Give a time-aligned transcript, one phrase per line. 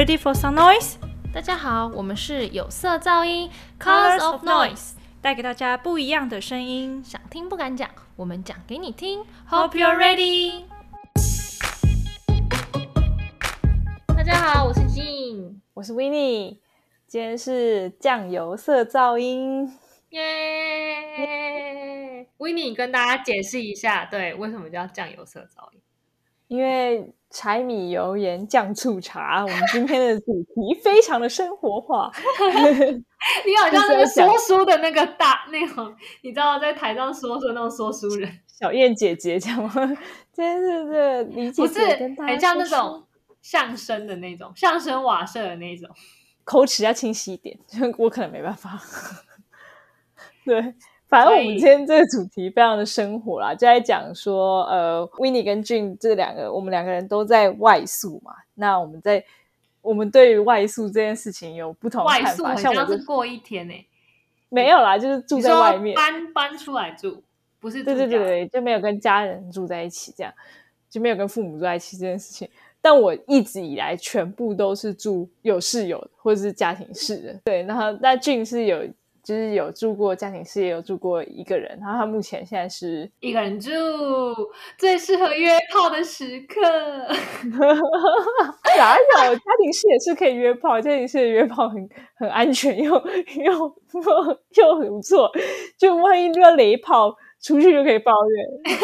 [0.00, 0.94] Ready for some noise？
[1.30, 7.04] 大家好，我们是有色噪音 （Colors of Noise），带给大家不一样的声音。
[7.04, 9.22] 想听不敢讲，我们讲给你听。
[9.50, 10.62] Hope you're ready。
[14.06, 16.62] 大家好，我是 Jean，我是 w i n n i e
[17.06, 19.70] 今天是酱油色噪音。
[20.08, 20.16] 耶
[22.38, 25.82] w i n n i e 跟大家解释一下，对，为什么叫酱油色噪音？
[26.48, 32.10] 因为柴米油盐酱醋茶，我们今天的主题非常的生活化。
[33.46, 39.72] 你好像那个说书的那个大那种，你知道在台上说书那种说书人，小燕姐姐这样吗？
[40.32, 41.80] 真的是这个李姐不是
[42.18, 43.04] 很像那种
[43.40, 45.88] 相声的那种，相声瓦舍的那种。
[46.42, 47.56] 口齿要清晰一点，
[47.96, 48.80] 我可能没办法。
[50.44, 50.74] 对，
[51.10, 58.32] 反正我们今天这个主题非常的生活啦，就在讲说，呃 w i n n i e 跟 Jun 这两个，我们两个人都在外宿嘛。
[58.54, 59.24] 那我们在
[59.82, 63.74] 我们对于外宿这件事情有不同的外宿看法，很像像我是过一天呢、
[64.48, 65.96] 没有啦，就是住在外面。
[65.96, 67.22] 搬搬出来住，
[67.58, 70.32] 不是对对对对，就没有跟家人住在一起，这样
[70.88, 72.48] 就没有跟父母住在一起这件事情。
[72.80, 77.62] 但我一直以来全部都是住有室友或者是家庭式的，对。
[77.64, 78.86] 然后那俊是有
[79.30, 83.70] 就是有住过家庭室，也有住过一个人，然后他目前现在是一个人住，
[84.76, 86.58] 最适合约炮的时刻。
[88.76, 93.76] 哪有家庭室也是可以约炮，家庭室的约炮很很安全又又
[94.56, 95.30] 又很不错，
[95.78, 98.48] 就万一遇到雷炮出去就可以抱怨。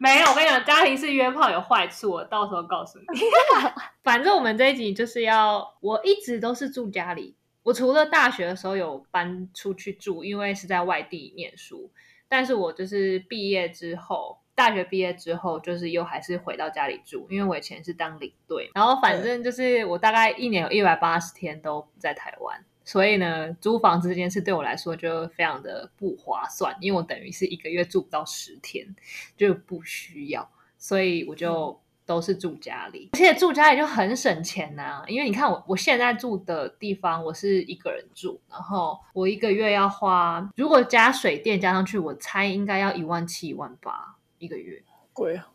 [0.00, 3.04] 没有，我跟你讲，家庭式约炮有坏处，我到时候告诉你。
[4.02, 7.36] 反正我们这一集就是要，我一直都是住家里。
[7.68, 11.90] 我除了大学的时候有搬出去住，因为是在外地念书，
[12.26, 28.96] 但是我就是毕业之后，大学毕业之后，就是又还是回到家里住，因为我以前是当领队，然后反正就是我大概一年有一百八十天都不在台湾，所以呢，租房子这件事对我来说就非常的不划算，因为我等于是一个月住不到十天，
[29.36, 44.82] 就不需要，所以我就都是住家里，而且住家里就很省钱呐、因为你看我我现在住的地方，我是一个人住，然后我一个月要花，如果加水电加上去，我猜应该要一万七一万八一个月。
[45.12, 45.48] 贵啊！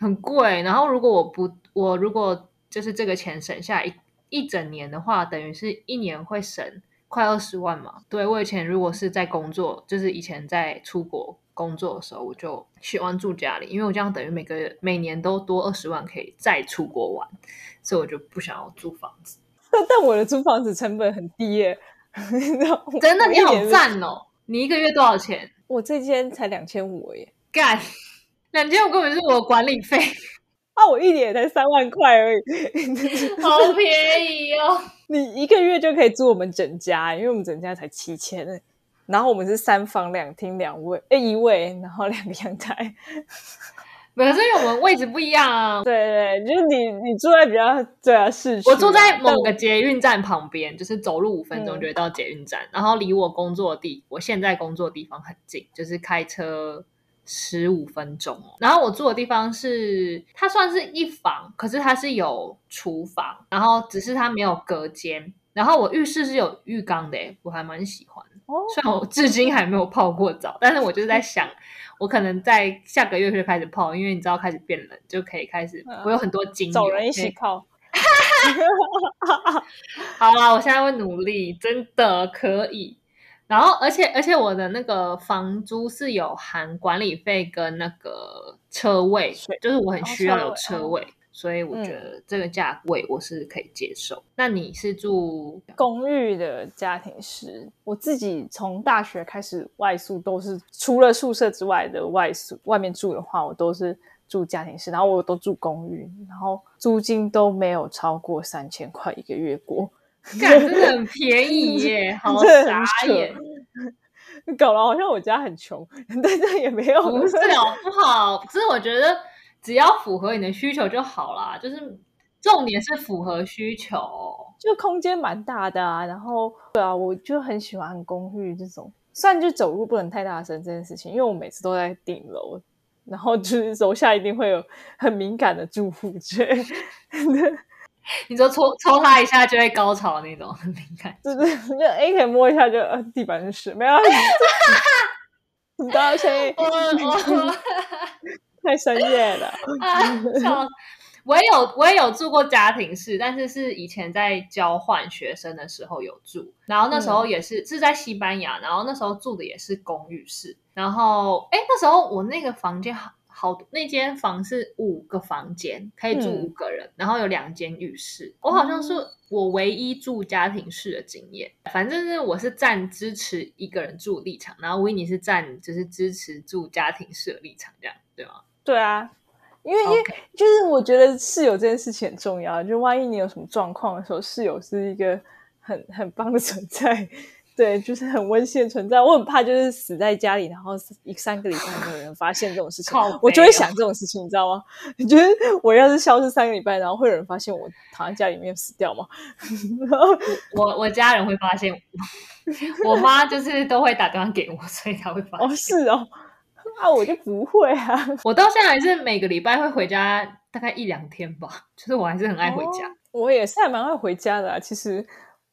[0.00, 0.62] 很贵。
[0.62, 3.94] 然后如果我不，我如果就是这个钱省下一
[4.28, 8.02] 一整年的话，等于是一年会省快二十万嘛。
[8.08, 17.28] 对我以前如果是在工作，就是以前在出国工作的时候，我就喜欢住家里，因为我这样等于每个月每年都多二十万可以再出国玩，
[17.82, 19.38] 所以我就不想要租房子。
[19.70, 21.78] 但 但我的租房子成本很低耶，
[22.32, 24.26] 你知道真的，你好赞哦！
[24.46, 25.48] 你一个月多少钱？
[25.68, 27.78] 我这间才两千五耶，干，
[28.50, 29.96] 两千五根本是我的管理费，
[30.74, 32.42] 啊，我一年也才三万块而已，
[33.40, 34.82] 好便宜哦。
[35.06, 38.62] 你一个月就可以租我们整家，因为我们整家才七千，
[39.06, 42.94] 然后我们是三房两厅两卫，哎一卫，然后两个阳台，
[44.14, 56.84] 可是因为我们位置不一样啊，对对，就是你你住在比较对啊市区啊，我住在某个捷运站旁边，就是走路五分钟嗯就会到捷运站，然后离我工作的地，我现在工作的地方很近，就是开车
[57.24, 58.56] 十五分钟哦。
[58.58, 65.32] 然后我住的地方是，它算是一房，可是它是有厨房，然后只是它没有隔间。
[65.54, 68.24] 然后我浴室是有浴缸的，我还蛮喜欢。
[68.46, 68.64] 哦。
[68.74, 71.48] 虽然我至今还没有泡过澡，但是我就是在想，
[71.98, 77.64] 我可能在下个月就开始泡，因为你知道开始变冷，就可以开始，我有很多精油，找人一起泡，
[80.18, 82.98] 好啦，我现在会努力，真的可以。
[83.48, 94.22] 然后，而且而且我的那个房租是有含管理费跟那个车位，就是我很哦需要有车位哦车位，所以我觉得这个价位我是可以接受。
[94.36, 103.98] 那你是住公寓的家庭式，我自己从大学开始外宿都是除了宿舍之外的外宿，外面住的话我都是
[104.28, 109.90] 住家庭式，然后我都住公寓，然后租金都没有超过三千块一个月过，
[110.38, 113.34] 感真的很便宜耶， 好傻扯眼。
[114.56, 115.86] 搞得好像我家很穷，
[116.22, 118.42] 但这也没有，不是好不好？
[118.50, 119.16] 只是我觉得
[119.62, 121.98] 只要符合你的需求就好啦，就是
[122.40, 123.98] 重点是符合需求。
[124.58, 132.60] 就空间蛮大的啊，然后对啊，我就很喜欢公寓这种，虽然就走路不能太大声这件事情，因为我每次都在顶楼，
[133.04, 134.62] 然后就是楼下一定会有
[134.98, 137.58] 很敏感的住户之类的，
[138.28, 141.16] 你说抽抽他一下就会高潮那种，很敏感。
[141.24, 143.96] 就是就 A 可以摸一下就呃地板是屎，没有，
[145.78, 147.54] 很大声，我我
[148.64, 149.46] 太深夜了。
[149.80, 150.00] 啊，
[150.40, 150.68] 笑
[151.24, 166.42] 我也有我也有住过家庭式，但是是以前在交换学生的时候有住，然后那时候也是、是在西班牙，然后那时候住的也是公寓式，然后哎那时候我那个房间好好那间房是五个房间，可以住嗯。
[166.42, 168.92] 五个人，然后有两间浴室，我好像是
[169.28, 178.42] 我唯一住家庭式的经验，反正是我是站支持一个人住立场，然后维尼是站就是支持住家庭式的立场，这样对吗？
[178.64, 179.10] 对啊，
[179.62, 180.02] 因为因为
[180.36, 185.18] 就是我觉得室友这件事情很重要，就万一你有什么状况的时候，室友是一个
[185.60, 187.08] 很很棒的存在。
[187.54, 188.98] 对，就是很温馨的存在。
[188.98, 190.72] 我很怕就是死在家里，然后
[191.04, 194.62] 一三个礼拜没有人发现这种事情，我就会哦想这种事情，你知道吗？
[194.96, 195.28] 你觉得
[195.62, 199.06] 我要是消失三个礼拜，然后会有人发现我躺在家里面死掉吗？
[200.56, 201.70] 我我家人会发现
[202.86, 205.46] 我， 我妈就是都会打电话给我，所以她会发现。
[205.46, 206.08] 哦，是哦，
[206.82, 208.06] 啊，我就不会啊。
[208.24, 212.88] 我到现在还是每个礼拜会回家大概一两天吧，就是我还是很爱回家。
[212.88, 214.58] 哦我也是还蛮爱回家的啊。
[214.58, 215.06] 其实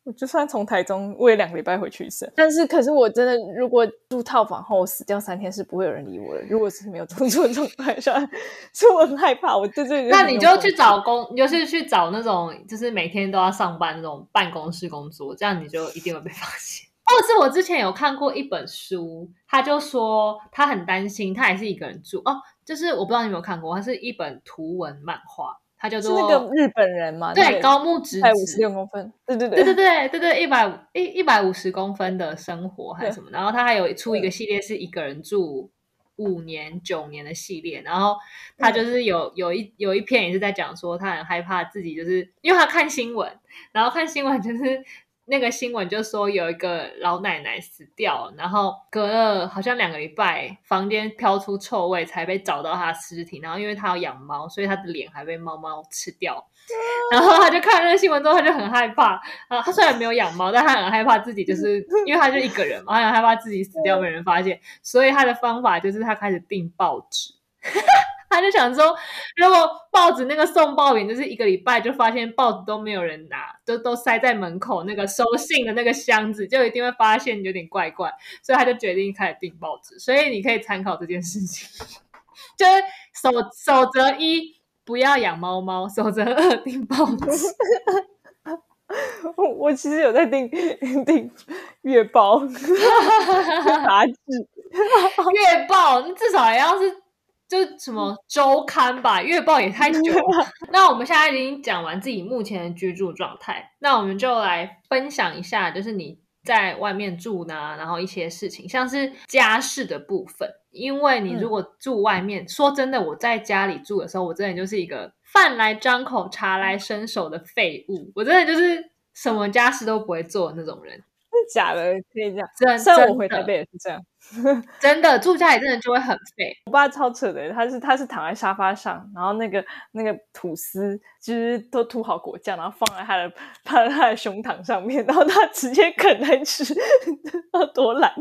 [0.05, 2.31] 我就算从台中，我也两个礼拜回去一次。
[2.33, 6.41] 但是，可是我真的如果住套房后，我死掉三天是不会有人理我的。
[6.49, 8.13] 如果是没有同住的状态下，
[8.71, 9.57] 所以我很害怕。
[9.57, 16.88] 我对这个那你就去找工，你就是去找那种就是每天都要上班那种办公室工作，这样你就一定会被发现。
[17.09, 22.39] 哦，是我之前有看过一本书，他就说他很担心，他也是一个人住哦。
[22.63, 27.33] 就是我不知道你有没有看过，它是一本图文漫画，它叫做《那个日本人》嘛？
[27.33, 33.31] 对，高木直子，五十六公分，对对对对对对对，一百一一百五十公分的生活还是什么？
[33.31, 35.71] 然后他还有出一个系列，是一个人住
[36.17, 37.81] 五年九年的系列。
[37.81, 38.15] 然后
[38.55, 43.39] 他就是有有一有一篇也是在讲说，他很害怕自己，就是因为他看新闻，
[43.71, 44.85] 然后看新闻就是。
[45.29, 53.39] 那个新闻就说有一个老奶奶死掉了，然后隔了好像两个礼拜，房间飘出臭味，才被找到她的尸体。
[53.39, 56.43] 然后因为她要养猫，所以她的脸还被猫猫吃掉。
[57.11, 59.19] 然后他就看那个新闻之后，他就很害怕。
[59.47, 67.33] 啊，他虽然没有养猫，但他很害怕自己，就是 因为他就一个人嘛，他很害怕自己死掉没人发现，所以他的方法就是他开始订报纸。
[68.29, 68.95] 他就想说，
[69.35, 78.11] 如果报纸那个送报员就是一个礼拜就发现报纸都没有人拿，都都塞在门口那个收信的那个箱子，就一定会发现有点怪怪，
[78.41, 79.97] 所以他就决定开始订报纸。
[79.99, 81.67] 所以你可以参考这件事情，
[82.57, 82.71] 就是
[83.21, 83.31] 守
[83.65, 84.57] 守则一。
[84.85, 87.29] 不要养猫猫，守则二订报纸。
[89.35, 90.49] 我 我其实有在订
[91.05, 91.31] 订
[91.81, 92.39] 月报、
[93.85, 94.13] 杂志，
[95.31, 96.91] 月报，你至少也要是
[97.49, 100.47] 就什么周刊吧，月报也太久了。
[100.71, 110.47] 那我们现在已经讲完自己目前的居住状态，那我们就来分享一下，就是你在外面住呢，然后一些事情，像是家事的部分。
[110.71, 121.03] 因为你如果住外面，说真的，我在家里住的时候，我真的就是一个饭来张口、茶来伸手的废物，我真的就是什么家事都不会做的那种人。
[121.53, 121.93] 假的？
[122.13, 122.47] 可以这样？
[122.57, 123.99] 真虽然我回台北也是这样。
[124.79, 126.53] 真的住家里真的就会很废。
[126.65, 129.63] 我爸超扯的，他是他是躺在沙发上，然后那个
[129.93, 133.31] 那个吐司就是都涂好果酱，然后放在他的
[133.63, 136.63] 放在他的胸膛上面，然后他直接啃来吃，
[137.51, 138.13] 他多懒。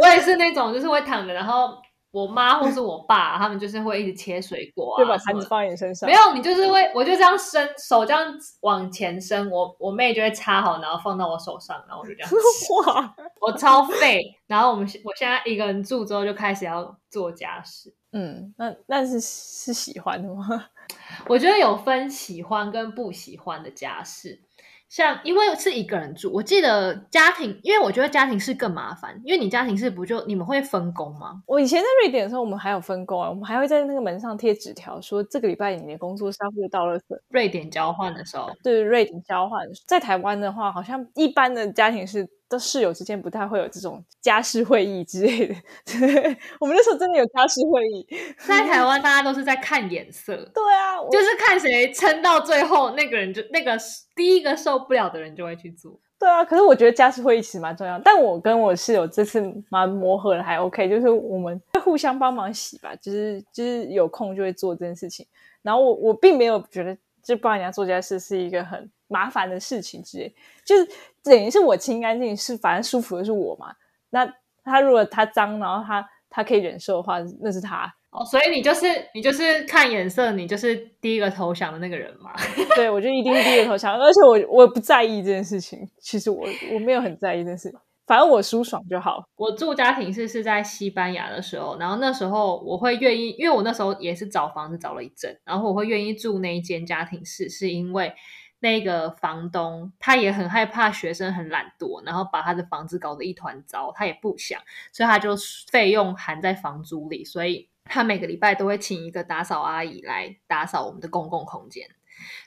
[0.00, 1.76] 我也是那种，就是会躺着，然后
[2.10, 6.08] 我妈或是我爸，他们就是会一直切水果啊，就把盘子放在你身上。
[6.08, 8.26] 没有，你就是会，我就这样伸手，这样
[8.60, 12.30] 往前伸，我我妹就会插好，然后放到我手上，然后我就这样
[13.40, 14.22] 我超废。
[14.46, 17.94] 然后我们我现在一个人住之后，就开始要做家事。
[18.12, 20.66] 嗯，那那是是喜欢的吗？
[21.28, 24.40] 我觉得有分喜欢跟不喜欢的家事，
[24.88, 31.42] 像因为是一个人住，我记得家庭，因为我觉得家庭式更麻烦，因为你家庭式不就你们会分工吗？
[31.46, 37.02] 我以前在瑞典的时候，我们还有分工啊，我们还会在那个门上贴纸条，说这个礼拜你的工作是要负责倒垃圾。
[37.28, 45.54] 瑞典交换的时候，对，瑞典交换，在台湾的话，好像一般的家庭是的室友之间不太会有这种家事会议之类的。
[45.84, 48.06] 对，我们那时候真的有家事会议。
[48.38, 53.76] 在台湾大家都是在看眼色， 对啊，就是看谁撑到最后，那个人就那个
[54.14, 55.98] 第一个受不了的人就会去做。
[56.18, 57.98] 对啊，可是我觉得家事会议其实蛮重要。
[57.98, 65.26] 但我跟我室友这次蛮磨合的，还 OK，就是我们会互相帮忙洗吧，就是就是有空就会做这件事情。
[65.60, 70.32] 然后我我并没有觉得就帮人家做家事是一个很麻烦的事情之类，
[70.64, 70.88] 就是
[71.24, 73.74] 等于是我清干净，是反正舒服的是我嘛。
[74.10, 74.24] 那
[74.62, 77.92] 他如果他脏，然后他他可以忍受的话，那是他。
[78.10, 82.30] 哦，所以你就是你就是看眼色，你就是第一个投降的那个人嘛。
[82.76, 85.80] 对我就一定是第一个投降，而且我我不在意这件事情。
[85.98, 87.78] 其实我我没有很在意这件事情。
[88.06, 89.24] 反正我舒爽就好。
[89.36, 98.14] 我住家庭式是在西班牙的时候，然后那时候我会愿意，因为我那时候也是找房子找了一阵，然后我会愿意住那一间家庭式，是因为
[98.60, 104.60] 那个房东他也很害怕学生很懒惰，然后把他的房子搞得一团糟，他也不想，
[104.92, 105.34] 所以他就
[105.70, 111.88] 费用含在房租里，所以他每个礼拜都会请一个打扫阿姨来打扫我们的公共空间。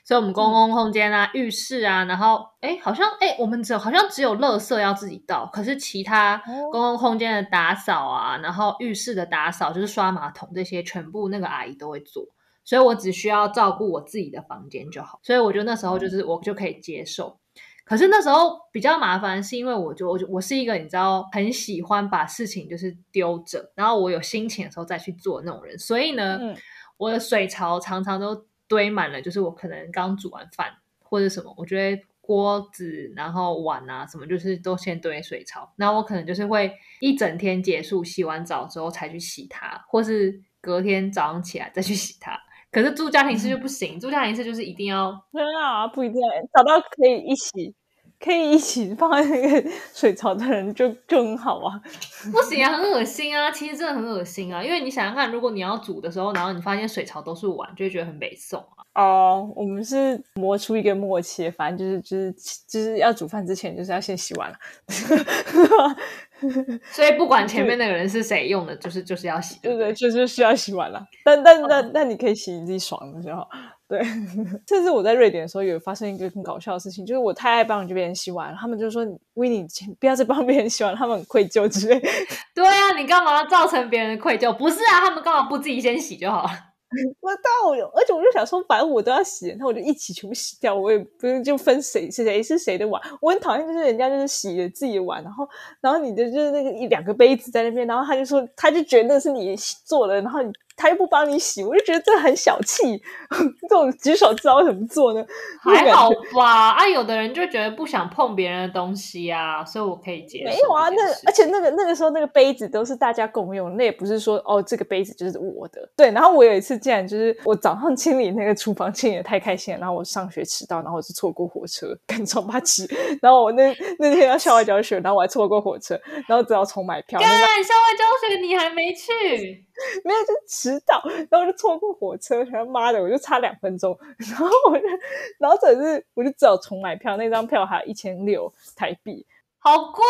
[0.04, 12.24] 所以，我们公共空间啊、浴室啊，然后，哎，好像，哎，我们只好像只有垃圾要自己倒，可是其他公共空间的打扫啊，然后浴室的打扫，就是刷马桶这些，全部那个阿姨都会做。
[12.64, 15.18] 所以我只需要照顾我自己的房间就好。
[15.22, 17.38] 所以我觉得那时候就是我就可以接受。
[17.84, 25.78] 可是那时候比较麻烦，是因为我就我就我是一个你知道很喜欢把事情就是丢着，然后我有心情的时候再去做那种人。
[25.78, 26.38] 所以呢，
[26.96, 28.49] 我的水槽常常都。
[28.70, 30.72] 堆满了，就是我可能刚煮完饭
[31.02, 35.70] 或者什么，我觉得锅子、然后碗啊什么，就是都先堆水槽。
[35.74, 42.38] 那我可能就是会一整天结束洗完澡之后才去洗它，或是隔天早上起来再去洗它。
[42.70, 46.20] 可是住家庭式就不行，住家庭式就是一定要很好啊，不一定
[46.54, 47.74] 找到可以一起。
[48.22, 51.80] 可以一起放在那个水槽的人就就很好啊，
[52.30, 58.84] 不行啊，很恶心啊，其实真的很恶心啊，因为你想想看，如果你要煮的时候，然后你发现水槽都是碗，就会觉得很没送啊。
[59.02, 64.56] 哦，我们是磨出一个默契，反正就是就是就是要煮饭之前就是要先洗碗了，
[66.92, 71.04] 所以不管前面那个人是谁用的，就是就是要洗，对对，就是需要洗碗了。
[71.24, 73.48] 但但但但你可以洗你自己爽的就好。
[73.88, 74.00] 对，
[74.68, 79.04] 甚至我在瑞典的时候有发生一个很搞笑的事情，就是我太爱帮别人洗碗了，他们就说
[79.34, 79.66] 威尼
[79.98, 82.00] 不要再帮别人洗碗，他们很愧疚之类。
[82.54, 84.52] 对啊，你干嘛要造成别人的愧疚？
[84.56, 86.48] 不是啊，他们干嘛不自己先洗就好？
[87.20, 93.00] 我倒有，而且我就想说，反正我都要洗，那我就一起全部洗掉，我也不用就分谁是谁是谁的碗。
[93.20, 95.48] 我很讨厌就是人家就是洗了自己的碗，然后
[95.80, 100.52] 然后你的就是那个一两个杯子在那边，然后他就说他就觉得那是你做的，然后你。
[100.80, 103.02] 他又不帮你洗，我就觉得这很小气。
[103.62, 105.22] 这种举手之劳怎么做呢？
[105.60, 110.44] 还好吧，啊，有的人就觉得不想碰别人的东西啊，所以我可以接受。
[110.46, 115.86] 没有啊，那而且那个那个时候那个杯子都是大家共用，那也不是说哦这个杯子就是我的。
[115.94, 122.88] 对，然后我有一次竟然就是我早上清理那个厨房清理的太开心了，然后我上学迟到，然后我就错过火车，赶早八七。
[123.20, 127.20] 然后我那那天要校外教学，然后我还错过火车，然后只好重买票。
[127.20, 129.66] 干校外教学你还没去？
[130.04, 134.84] 没有就迟到，然后就错过火车，他妈的，我就差两分钟， 然后我就，
[135.38, 139.26] 然后整是我就只好重买票，那张票还一千六台币，
[139.58, 140.04] 好贵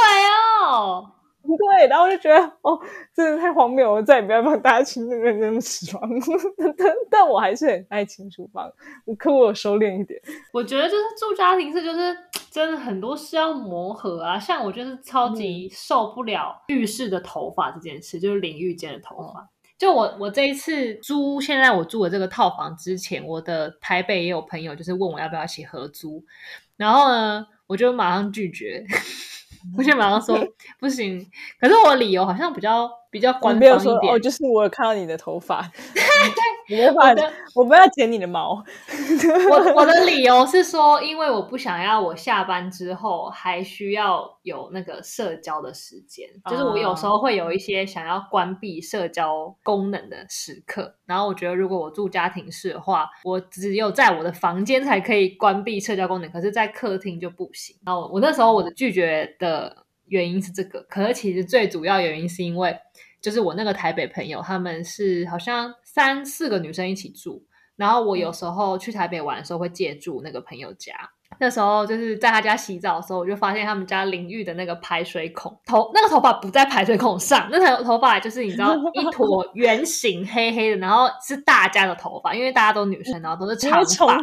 [0.62, 1.12] 哦。
[1.42, 2.78] 对，然后我就觉得哦，
[3.14, 6.02] 真的太荒谬我，再也不要帮大家去那个那么厨房。
[6.76, 8.70] 但但我还是很爱清厨房，
[9.18, 10.20] 可我收敛一点。
[10.52, 12.14] 我觉得就是住家庭式，就是
[12.50, 14.38] 真的很多事要磨合啊。
[14.38, 19.48] 像我就是超级受不了浴室的头发这件事，就是淋浴间的头发。
[19.80, 26.22] 就我我这一次租现在我住的这个套房之前，我的台北也有朋友就是问我要不要一起合租，
[26.76, 28.84] 然后呢，我就马上拒绝。
[29.76, 30.38] 我就马上说
[30.78, 31.26] 不行，
[31.58, 34.14] 可是我理由好像比较比较官方一点。
[34.14, 35.60] 哦，就是我有看到你的头发，
[36.68, 37.22] 你没办法，
[37.54, 38.62] 我不要剪你的毛。
[39.50, 50.94] 我我的理由是说， 因为我不想要我下班之后还需要有那个社交的时间，就是我有时候会有一些想要关闭社交功能的时刻。
[51.06, 57.76] 然后我觉得，如果我住家庭式的话，我只有在我的房间才可以关闭社交功能，可是在客厅就不行。
[57.84, 59.76] 然后我那时候我的拒绝的
[60.10, 62.78] 原因是这个，可是其实最主要原因是因为，
[63.22, 67.46] 就是我那个台北朋友他们是好像三四个女生一起住。
[67.76, 70.92] 然后我有时候去台北玩的时候会借住那个朋友家，
[71.38, 84.18] 那时候就是在他家洗澡的时候，我就发现他们家淋浴的那个排水孔头，那个头发不在排水孔上，那头头发就是你知道一 坨圆形黑黑的，然后是大家的头发，因为大家都女生，然后都是长发，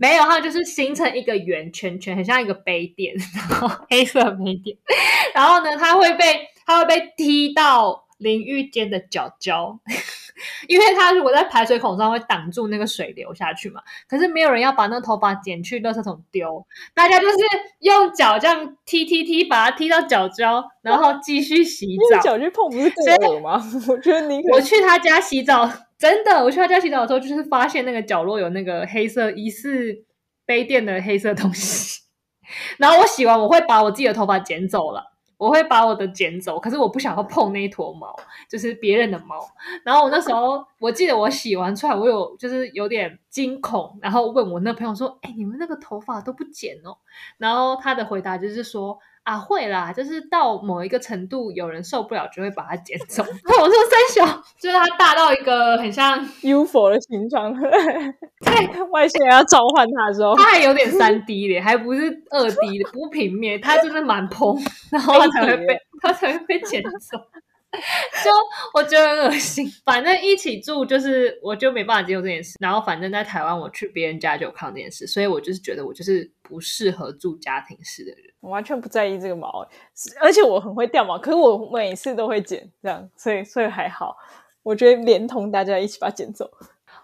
[0.00, 3.14] 没有，它就是形成一个圆圈圈，很像一个杯垫，
[3.50, 4.74] 然后黑色杯垫，
[5.34, 9.78] 然后呢，它会被它会被踢到淋浴间的角角。
[10.68, 17.36] 因为它如果在排水孔上会挡住那个水流下去嘛，可是没有人要把那头发剪去垃圾桶丢，大家就是
[17.80, 22.20] 用脚这样踢踢踢，把它踢到脚胶，然后继续洗澡。
[22.20, 23.62] 脚去碰不是更恶吗？
[23.88, 30.04] 我觉得你我去他家洗澡，真的，我去他家洗澡的时候，就是发现那个角落有那个黑色疑似
[30.44, 32.02] 杯垫的黑色东西，
[32.76, 35.15] 然后我洗完我会把我自己的头发剪走了。
[35.38, 38.14] 我会把我的剪走，可是我不想要碰那一坨毛，
[38.48, 39.46] 就是别人的毛。
[39.84, 46.96] 然后我那时候，我记得我洗完出来，我有就是有点惊恐，然后问我那朋友说：“哎，你们那个头发都不剪哦？”
[47.38, 53.24] 然后他的回答就是说：“啊，会啦，就是到某一个程度，有人受不了就会把它捡走。
[53.26, 53.74] 我说
[54.14, 64.56] 三小，就是它大到一个很像 UFO 的形状，对，外星人要召唤它的时候，它还有点三 D 的，还不是二 D 的，不平面，它就是蛮蓬，
[64.92, 67.18] 然后它才会被它才会被捡走。
[68.24, 68.30] 就
[68.74, 72.56] 我觉得很恶心，反正一起住就是我就没办法接受这件事。
[72.60, 78.32] 然后反正在台湾我去别人家就有看到这件事，所以我就是觉得我就是不适合住家庭式的人。
[78.40, 79.66] 我完全不在意这个毛，
[80.20, 84.16] 而且我很会掉毛，可是我每次都会剪，这样，所以所以还好。
[84.62, 86.50] 我觉得连同大家一起把它剪走。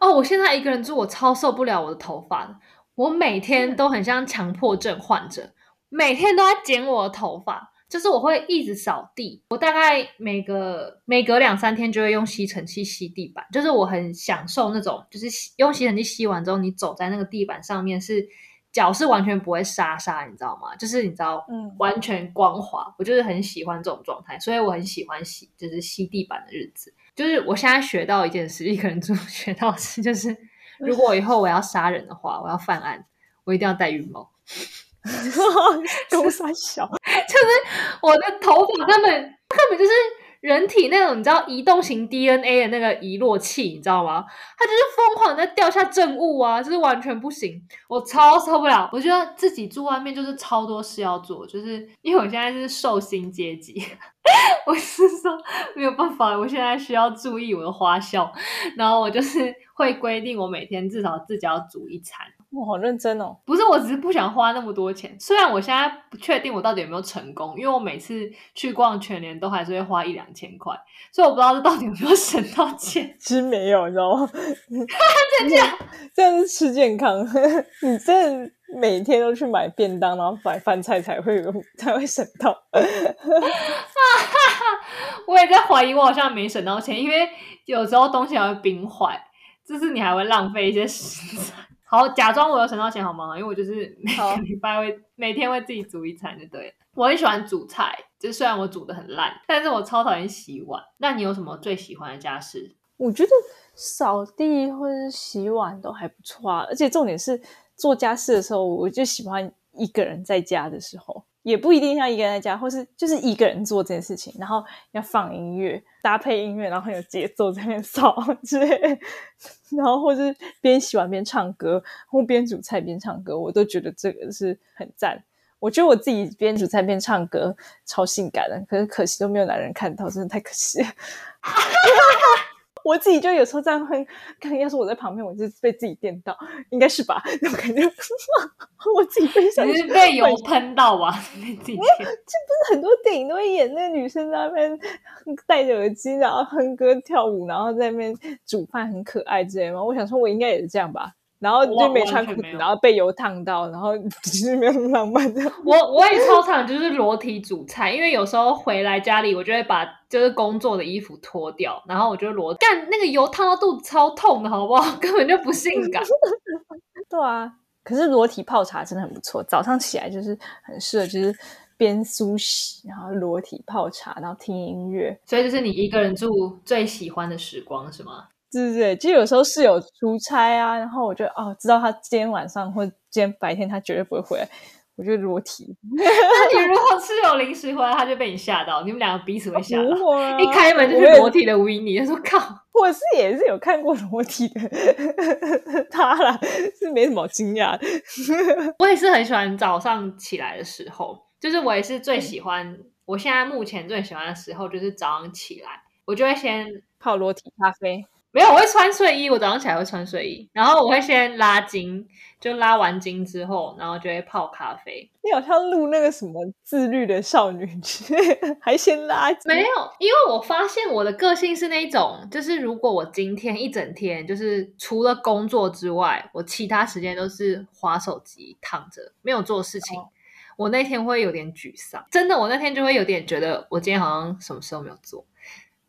[0.00, 2.60] 哦，我现在一个人住，我超受不了我的头发，
[2.94, 5.52] 我每天都很像强迫症患者，
[5.88, 7.71] 每天都在剪我的头发。
[7.92, 13.44] 就是我会一直扫地，我大概每隔每隔两三天就会用吸尘器吸地板。
[13.52, 18.26] 就是我很享受那种，就是用吸尘器吸完之后，你走在那个地板上面是
[18.72, 20.74] 脚是完全不会沙沙，你知道吗？
[20.76, 22.94] 就是你知道，嗯，完全光滑。
[22.98, 26.94] 我就是很喜欢这种状态，所以我很喜欢吸，就是吸地板的日子。
[27.14, 30.34] 就是我现在学到一件事， 一个人住学到事，就是
[30.78, 33.04] 如果以后我要杀人的话，我要犯案，
[33.44, 34.30] 我一定要戴羽毛。
[36.10, 39.12] 多三小， 就是我的头发根本
[39.48, 39.90] 根本就是
[40.40, 44.24] 人体那种你知道移动型 DNA 的那个遗落器，你知道吗？
[44.58, 48.88] 它就是疯狂在掉下证物啊，就是完全不行，我超受不了。
[48.92, 53.80] 我觉得自己住外面就是超多事要做，就是因为我现在是寿星阶级，
[54.66, 55.30] 我是说
[55.76, 58.32] 没有办法，我现在需要注意我的花销，
[58.76, 62.26] 然后我就是会规定我每天至少自己要煮一餐。
[62.52, 63.34] 哇，好认真哦！
[63.46, 65.16] 不是，我只是不想花那么多钱。
[65.18, 70.74] 虽然我现在不确定我到底有没有成功，因为我每次去逛全年都还是会花一两千块，
[71.10, 73.16] 所以我不知道这到底有没有省到钱。
[73.18, 74.28] 其实没有，你知道吗？
[75.40, 75.56] 真的，
[76.14, 77.26] 这样是吃健康。
[77.80, 82.54] 你真的每天都去买便当，然后买饭菜才会有才会省到。
[85.26, 87.26] 我也在怀疑我好像没省到钱，因为
[87.64, 89.18] 有时候东西还会冰坏，
[89.66, 91.54] 就是你还会浪费一些食材。
[91.92, 93.36] 好，假装我有省到钱好吗？
[93.36, 96.72] 因为我就是 每个礼拜会每天会自己煮一餐，就对了。
[96.94, 100.82] 我很喜欢煮菜，就虽然我煮的很烂，但是我超讨厌洗碗。
[100.96, 102.74] 那你有什么最喜欢的家事？
[102.96, 103.30] 我觉得
[103.74, 106.64] 扫地或者是洗碗都还不错啊。
[106.66, 107.38] 而且重点是
[107.76, 111.22] 做家事的时候，我就喜欢一个人在家的时候。
[111.42, 118.98] 也不一定像一个人在家，或是就是一个人做这件事情，然后要放音乐，搭配音乐，然后很有节奏在那边扫之类，
[119.76, 125.22] 然后或是边洗碗边唱歌，或边煮菜边唱歌，我都觉得这个是很赞。
[125.58, 130.88] 我觉得我自己边煮菜边唱歌超性感的，可是可惜都没有男人看到，真的太可惜了。
[132.84, 134.06] 我自己就有时候这样哼，
[134.40, 136.36] 看要是我在旁边，我就被自己电到，
[136.70, 137.22] 应该是吧？
[137.40, 137.82] 那种感觉，
[138.94, 141.12] 我自己分享，你是被油喷到吧？
[141.40, 144.78] 被自己电，这不是很多电影都会演那个女生在那边
[145.46, 148.14] 戴着耳机，然后哼歌跳舞，然后在那边
[148.46, 149.82] 煮饭，很可爱之类吗？
[149.82, 151.12] 我想说，我应该也是这样吧。
[151.42, 153.90] 然后就没穿裤子，然后被油烫到，然后
[154.22, 155.42] 其 实没有那么浪漫的。
[155.64, 164.94] 我我也超常就是裸体煮菜，因为有时候回来家里，我就会把就是工作的衣服脱掉，然后我就裸干那个油烫到肚子超痛的，好不好？
[165.02, 166.00] 根本就不性感。
[167.10, 167.52] 对啊，
[167.82, 171.36] 可是裸体泡茶真的很不错，早上起来就是很适合，就是
[171.76, 175.18] 边梳洗，然后裸体泡茶，然后听音乐。
[175.26, 178.28] 所以这是你一个人住最喜欢的时光，是吗？
[178.52, 184.48] 对对对，其实有时候室友出差啊，然后我就哦，知道他今天晚上或今天白天他绝对不会回来，
[184.96, 185.74] 我就裸体。
[185.96, 190.38] 那你如果室友临时回来，他就被你吓到，你们两个彼此会吓到。
[190.38, 192.38] 一开门就是裸体的 n n 他说靠，
[192.72, 194.60] 我是也是有看过裸体的
[195.90, 196.38] 他啦，
[196.78, 197.86] 是没什么惊讶的。
[198.80, 206.66] 我也是很喜欢早上起来的时候，就是我也是最喜欢，我现在目前最喜欢的时候就是早上起来，我就会先
[207.00, 208.04] 泡裸体咖啡。
[208.32, 209.28] 没有，我会穿睡衣。
[209.28, 212.06] 我早上起来会穿睡衣，然后我会先拉筋，
[212.40, 215.10] 就拉完筋之后，然后就会泡咖啡。
[215.22, 217.68] 你好像录那个什么自律的少女，
[218.60, 219.40] 还先拉筋？
[219.46, 219.66] 没有，
[219.98, 230.00] 因为我发现我的个性是那种，就是如果我今天一整天就是除了工作之外，我其他时间都是划手机、躺着，没有做事情，
[230.56, 232.02] 我那天会有点沮丧。
[232.10, 235.24] 真的，我那天就会有点觉得，我今天好像什么事都没有做。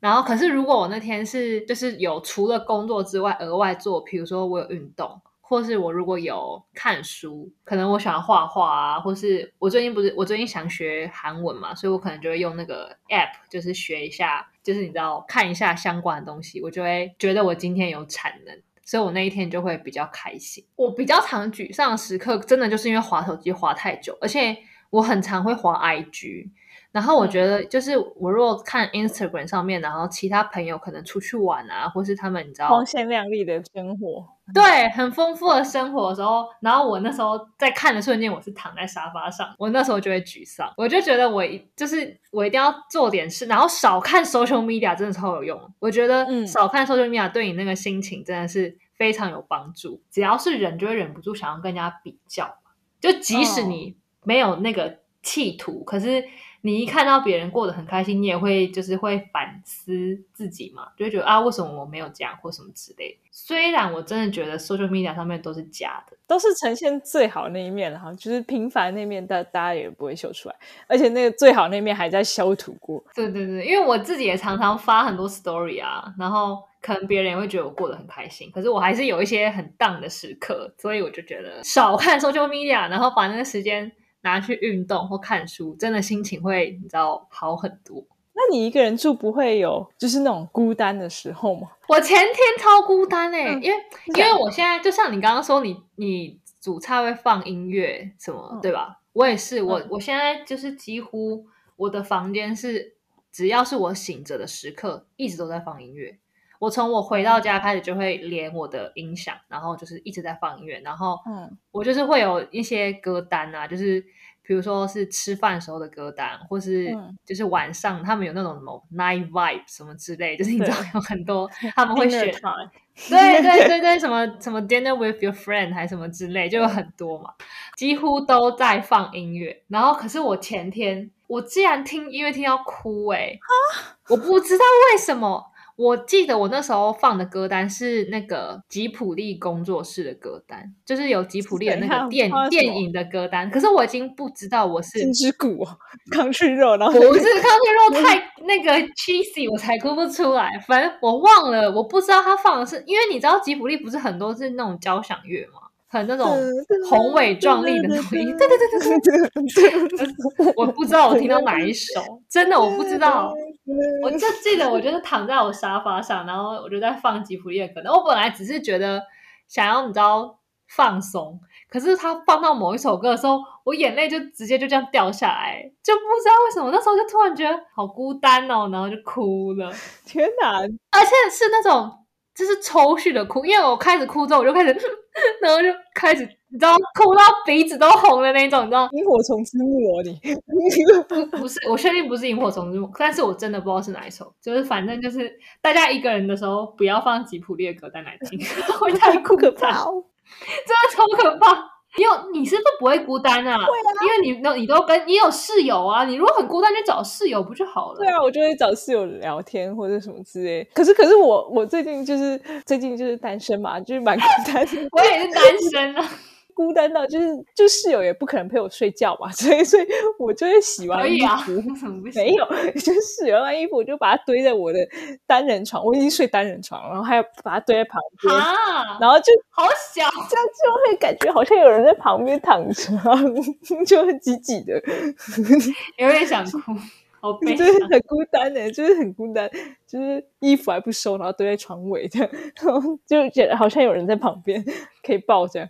[0.04, 20.66] 然后，可是如果我那天是就是有除了工作之外额外做，比如说我有运动，或是我如果有看书，可能我喜欢画画啊，或是我最近不是我最近想学韩文嘛，所以我可能就会用那个 app，就是学一下，就是你知道看一下相关的东西，我就会觉得我今天有产能，所以我那一天就会比较开心。
[20.76, 24.58] 我比较常沮丧的时刻，真的就是因为滑手机滑太久，而且。
[24.94, 26.52] 我很常会滑 IG。
[26.94, 41.44] 然后我觉得，就是我如果看 Instagram 上面，然后其他朋友可能出去玩啊，或是他们你知道光鲜亮丽的生活，对，很丰富的生活的时候，然后我那时候在看的瞬间，我是躺在沙发上，我那时候就会沮丧，我就觉得我
[41.76, 45.60] 就是我一定要做点事，然后少看 social media 真的超有用。
[45.80, 50.00] 我觉得少看 social media 对你那个心情真的是非常有帮助。
[50.12, 52.60] 只要是人，就会忍不住想要跟人家比较
[53.02, 56.24] 就即使你没有那个企图，可是。
[56.66, 63.20] 你一看到别人过得很开心，你也会就是会反思自己嘛，就会觉得啊，为什么我没有这样或什么之类。
[63.32, 70.56] 虽然我真的觉得 social media 上面都是假的，都是呈现最好那一面哈，就是平凡那面，大大家也不会秀出来，
[70.88, 73.04] 而且那个最好那面还在修图过。
[73.14, 83.92] 对对对，因为我自己也常常发很多 story 啊，然后可能别人也会觉得我过得很开心，可是我还是有一些很 down 的时刻，所以我就觉得少看 social media，然后把那个时间。
[84.24, 88.04] 拿去运动或看书，真的心情会你知道好很多。
[88.36, 91.70] 那你一个人住不会有就是那种孤单的时候吗？
[91.88, 93.74] 我前天超孤单哎，因为
[94.16, 99.00] 因为我现在就像你刚刚说，你你煮菜会放音乐什么对吧？
[99.14, 102.96] 我也是，我我现在就是几乎我的房间是
[103.32, 106.18] 只要是我醒着的时刻，一直都在放音乐。
[106.64, 114.02] 我从我回到家开始就会连我的音响，然后就是一直在放音乐，然后嗯，我就是会有一些歌单啊，就是
[114.42, 116.90] 比如说是吃饭时候的歌单，或是
[117.26, 122.34] 就是晚上他们有那种什么 night vibe 什么之类，就是你知道有很多他们会选，
[123.10, 127.30] 对对对 对，什么什么 dinner with your friend 还什么之类，就有很多嘛，
[127.76, 129.64] 几乎都在放音乐。
[129.68, 133.38] 然后可是我前天我竟然听音乐听到哭哎，
[134.08, 135.52] 我不知道为什么。
[135.76, 143.50] 我记得我那时候放的歌单是那个吉普力工作室的歌单，就是有吉普力的那个电电影的歌单。
[143.50, 145.66] 可是我已经不知道我是金之谷
[146.12, 150.52] 康去肉，然后不是康去肉太那个 cheesy，我才哭不出来。
[150.68, 155.60] 反正我忘了，我不知道他放的是，因为你知道吉普力不是很多是那种交响乐吗？
[155.88, 156.28] 很那种
[156.90, 160.54] 宏伟壮丽的东西，对对对对对。
[160.56, 163.32] 我不知道我听到哪一首，真的我不知道。
[164.04, 167.82] 我就记得，我就是躺在我沙发上，然后我就在放吉普力的歌。
[167.92, 169.02] 我本来只是觉得
[169.48, 176.70] 想要你知道放松，可是他放到某一首歌的时候，我眼泪就直接就这样掉下来，就不知道为什么。
[176.72, 179.72] 那时候就突然觉得好孤单哦，然后就哭了。
[180.06, 180.60] 天哪！
[180.60, 182.00] 而且是那种。
[182.36, 184.74] 就是抽蓄的哭，因为我开始哭之后，我就开始，
[185.40, 188.88] 然后就开始，你知道，哭到鼻子都红的那种，你知道？
[188.92, 190.14] 萤火虫之墓哦，你
[191.10, 194.32] 不 不是，我确定不是萤火虫之墓，但是我真的不知道是哪一首。
[194.40, 198.40] 就是反正就是大家一个人的时候，不要放吉普力的歌单来听，
[198.80, 201.72] 会太可怕，真的超可怕。
[201.96, 203.58] 你有你是不是不会孤单啊？
[203.58, 206.06] 会啊，因为你都你都跟你有室友啊。
[206.06, 207.98] 你如果很孤单，就找室友不就好了？
[207.98, 210.68] 对啊，我就会找室友聊天或者什么之类。
[210.74, 214.68] 可是可是我我最近就是最近就是单身嘛，就是蛮孤单。
[214.94, 216.10] 我也是单身啊。
[216.56, 219.88] 孤单到就是，就室友也不可能陪我睡觉嘛，所以所以
[220.18, 221.52] 我就会洗完衣服，
[222.16, 224.80] 没有， 就是洗完衣服，我就把它堆在我的
[225.26, 228.36] 单人床，我已经睡单人床，然后还要把它堆在旁边，
[229.00, 229.64] 然后就好
[229.94, 232.92] 小，这样就会感觉好像有人在旁边躺着，
[233.86, 234.82] 就很挤挤的，
[235.98, 236.60] 有点想哭，
[237.20, 239.50] 好悲，就是很孤单的，就是很孤单，
[239.88, 242.30] 就是衣服还不收，然后堆在床尾这样，
[243.08, 244.64] 就觉得好像有人在旁边
[245.02, 245.70] 可以抱这样。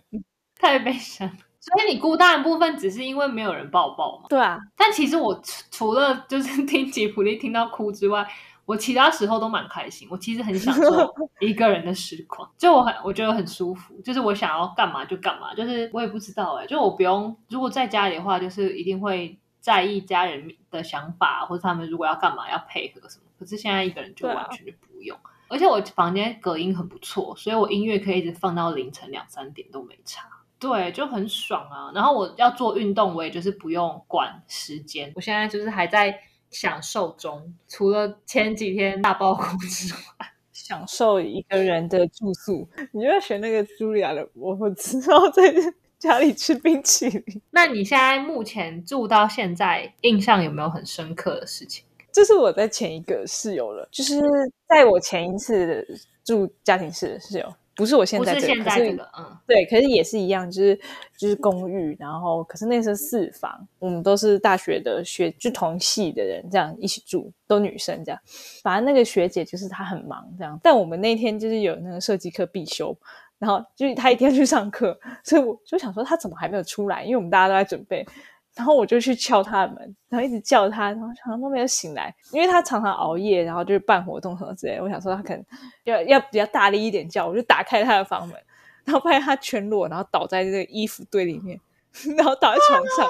[0.64, 1.28] 太悲伤，
[1.60, 4.24] 所以你孤单的部分只是因为没有人抱抱嘛？
[4.30, 4.58] 对啊。
[4.76, 5.38] 但其实我
[5.70, 8.26] 除了就是听吉普力听到哭之外，
[8.64, 10.08] 我其他时候都蛮开心。
[10.10, 13.94] 我其实很享受 一个人的时光，就我很我觉得很舒服。
[14.00, 17.36] 就是我想要干嘛就干嘛，就是我也不知道哎，就我不用。
[17.50, 23.24] 如果在家里的话，就是一定会在意家人的想法，或者他们如果要干嘛要配合什么。
[23.38, 25.18] 可是现在一个人就完全就不用。
[25.48, 30.26] 而且我房间隔音很不错，所以我音乐可以一直放到凌晨两三点都没差。
[30.58, 31.92] 对，就很爽啊！
[31.94, 35.12] 然后我要做运动，我也就是不用管时间。
[35.14, 36.18] 我现在就是还在
[36.50, 40.00] 享受中，除了前几天大爆哭之外，
[40.52, 42.66] 享受一个人的住宿。
[42.92, 45.42] 你就要选那个茱莉亚的，我不知道在
[45.98, 47.42] 家里吃冰淇淋。
[47.50, 51.84] 那你现在目前住到现在，印象有没有很深刻的事情？
[52.12, 54.20] 这是我在前一个室友了，就是
[54.68, 55.84] 在我前一次
[56.24, 57.52] 住家庭室的室友。
[57.76, 60.78] 不是我现在这个，可是嗯，对，可是也是一样，就是
[61.16, 68.20] 就是公寓，然后可是那是四房，我们都是大学的学，就同系的人这样一起住，都女生这样。
[68.62, 72.96] 反正那个学姐就是她很忙这样，但我们那天就是有那个设计课必修，
[73.38, 77.02] 然后就是她一定要去上课，所以我就想说她怎么还没有出来？
[77.02, 78.06] 因为我们大家都在准备，
[78.56, 84.80] 然后我就去敲他的门，然后一直叫他，然后常常都没有醒来，因为他常常熬夜，然后就是办活动什么之类。
[84.80, 85.44] 我想说他可能
[85.84, 88.36] 要要比较大力一点叫，我就打开他的房门，
[88.84, 91.58] 然后发现他全裸，然后倒在那个衣服堆里面，
[92.16, 93.08] 然后倒在床上。